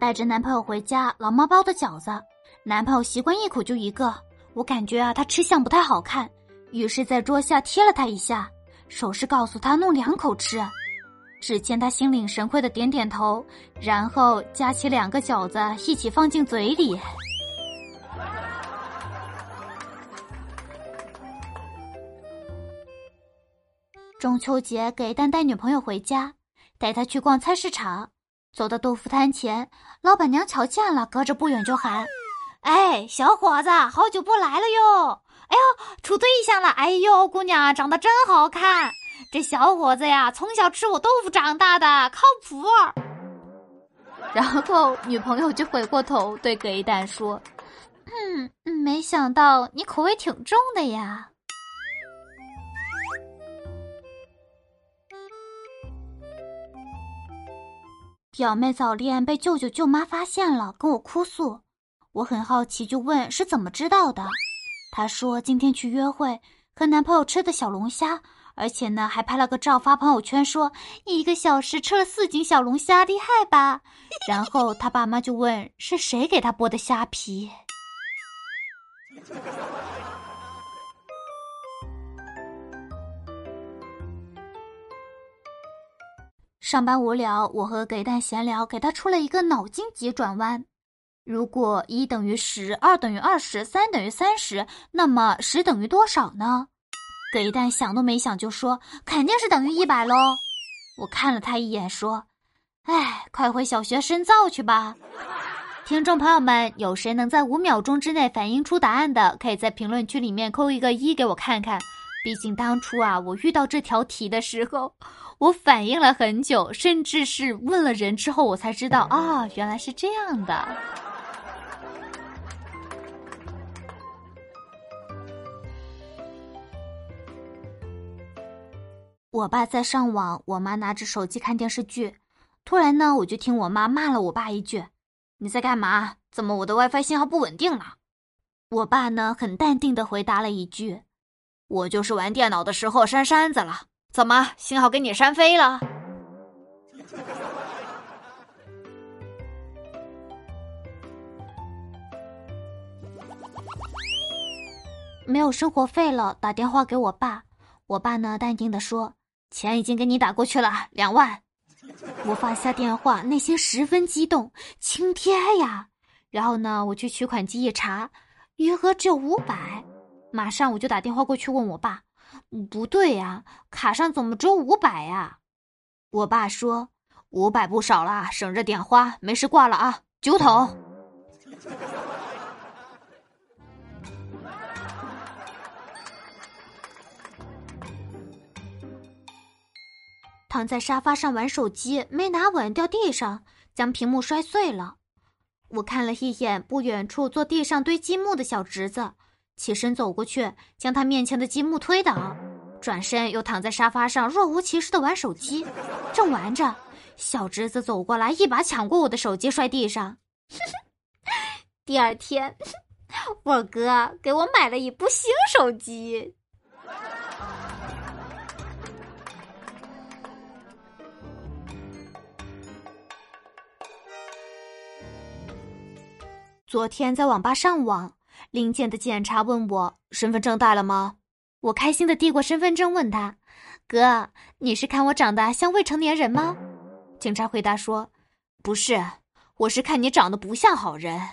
[0.00, 2.10] 带着男朋友回家，老妈包的饺子，
[2.64, 4.14] 男朋友习惯一口就一个，
[4.54, 6.28] 我感觉啊他吃相不太好看，
[6.72, 8.50] 于是，在桌下贴了他一下，
[8.88, 10.58] 手势告诉他弄两口吃。
[11.42, 13.44] 只见他心领神会的点点头，
[13.78, 16.98] 然后夹起两个饺子一起放进嘴里。
[24.18, 26.32] 中秋节给蛋带女朋友回家，
[26.78, 28.10] 带她去逛菜市场。
[28.52, 29.70] 走到豆腐摊前，
[30.02, 32.06] 老板娘瞧见了，隔着不远就喊
[32.62, 35.20] ：“哎，小伙子，好久不来了哟！
[35.48, 36.68] 哎呦，处对象了！
[36.70, 38.92] 哎呦，姑娘长得真好看。
[39.32, 42.64] 这小伙子呀，从小吃我豆腐长大的，靠谱。”
[44.34, 47.40] 然后女朋友就回过头对葛一蛋说
[48.06, 48.50] ：“嗯，
[48.84, 51.28] 没想到你口味挺重的呀。”
[58.36, 61.60] 表妹早恋被舅舅舅妈发现了，跟我哭诉。
[62.12, 64.24] 我很好奇，就问是怎么知道的。
[64.92, 66.40] 她说今天去约会，
[66.74, 68.22] 和男朋友吃的小龙虾，
[68.54, 70.72] 而且呢还拍了个照发朋友圈，说
[71.06, 73.80] 一个小时吃了四斤小龙虾，厉害吧？
[74.28, 77.50] 然后她爸妈就问是谁给她剥的虾皮。
[86.60, 90.62] 上班无聊，我和给蛋闲聊，给他出了一个脑筋急转弯：
[91.24, 96.68] 如果一等于十，二等于二十，三等于三十，那么十等于多少呢？
[97.32, 100.14] 给蛋想都没想就说：“肯定是等于一百喽。”
[101.00, 102.24] 我看了他一眼，说
[102.84, 104.94] ：“哎，快回小学深造去吧。”
[105.86, 111.80] 听众朋友们，有谁能在五秒钟之内反映出答案的，可以在评论区里面扣一个一给我看看。
[112.22, 114.94] 毕竟当初啊，我遇到这条题的时候，
[115.38, 120.76] 我反应了很久，甚至是问了人之后，我才知道啊，原来是这样的。
[129.30, 132.16] 我爸在上网，我妈拿着手机看电视剧，
[132.66, 134.84] 突然呢，我就听我妈骂了我爸一句
[135.38, 136.16] ：“你在干嘛？
[136.30, 137.94] 怎么我的 WiFi 信号不稳定了？”
[138.70, 141.02] 我爸呢，很淡定的回答了一句。
[141.70, 143.82] 我就是玩电脑的时候扇扇子了，
[144.12, 145.78] 怎么信号给你扇飞了？
[155.24, 157.44] 没有生活费了，打电话给我爸，
[157.86, 159.14] 我爸呢淡定的说
[159.52, 161.40] ：“钱已经给你打过去了，两万。”
[162.26, 164.50] 我放下电话，内心十分激动，
[164.80, 165.86] 晴天呀！
[166.30, 168.10] 然后呢，我去取款机一查，
[168.56, 169.84] 余额只有五百。
[170.32, 172.02] 马上我就打电话过去问我爸，
[172.70, 175.38] 不对呀，卡上怎么只有五百呀？
[176.10, 176.88] 我爸说
[177.30, 180.68] 五百不少了，省着点花，没事挂了啊，九头。
[190.48, 194.96] 躺在沙发上玩手机，没拿稳掉地上，将屏幕摔碎了。
[195.68, 199.12] 我看了一眼不远处坐地上堆积木的小侄子。
[199.60, 202.34] 起身走过去，将他面前的积木推倒，
[202.80, 205.66] 转身又躺在沙发上若无其事的玩手机。
[206.14, 206.74] 正玩着，
[207.18, 210.16] 小侄子走过来，一把抢过我的手机，摔地上。
[211.84, 212.56] 第二天，
[213.44, 216.34] 我哥给我买了一部新手机。
[226.66, 228.14] 昨天在网吧上网。
[228.50, 231.16] 临检的检查问我身份证带了吗？
[231.60, 233.36] 我开心的递过身份证问他
[233.86, 236.56] ：“哥，你是看我长得像未成年人吗？”
[237.20, 238.10] 警察回答说
[238.62, 239.04] ：“不是，
[239.58, 241.20] 我是看你长得不像好人。”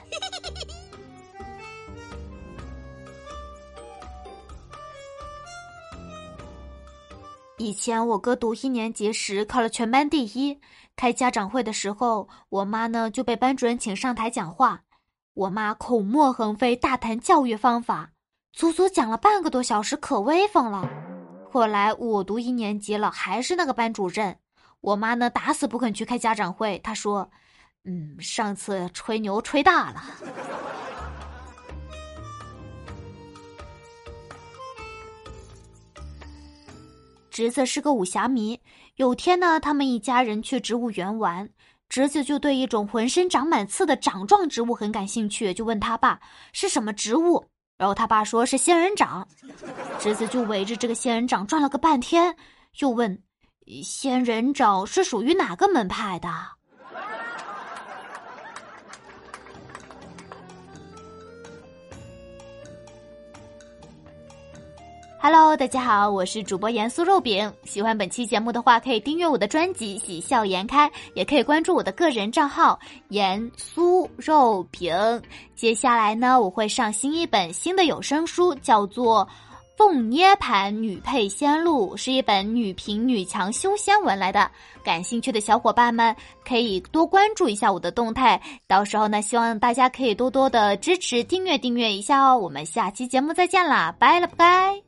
[7.58, 10.60] 以前我哥读一年级时考了全班第一，
[10.96, 14.84] 开家长会的时候，我妈呢就被班主任请上台讲话。
[15.38, 18.10] 我妈口沫横飞，大谈教育方法，
[18.54, 20.90] 足足讲了半个多小时，可威风了。
[21.52, 24.40] 后来我读一年级了，还是那个班主任。
[24.82, 26.80] 我妈呢，打死不肯去开家长会。
[26.80, 27.30] 她说
[27.86, 30.02] ：“嗯，上次吹牛吹大了。”
[37.30, 38.60] 侄子是个武侠迷，
[38.96, 41.48] 有天呢，他们一家人去植物园玩。
[41.90, 46.20] 侄子就对一种浑身长满刺的掌状植物很感兴趣，就问他爸
[46.54, 47.46] 是什么植物。
[47.78, 49.28] 然后他爸说是仙人掌，
[50.00, 52.36] 侄子就围着这个仙人掌转了个半天，
[52.80, 53.22] 又问
[53.84, 56.57] 仙人掌是属于哪个门派的？
[65.30, 67.52] Hello，大家好，我是主播盐酥肉饼。
[67.66, 72.80] 喜欢本期节目的话，可以订阅我的专辑《喜笑颜开》，也可以关注我的个人账号
[73.10, 75.22] 盐酥肉饼。
[75.54, 79.26] 接下来呢，我会上新一本新的有声书，叫做
[79.78, 84.50] 《凤涅盘女配仙录》，是一本女频女强修仙文来的。
[84.82, 86.16] 感兴趣的小伙伴们
[86.48, 92.38] 可以多关注一下我的动态，到时候呢，希望大家可以多多的支持、订阅、订阅一下哦。
[92.38, 94.87] 我们下期节目再见啦，拜了拜。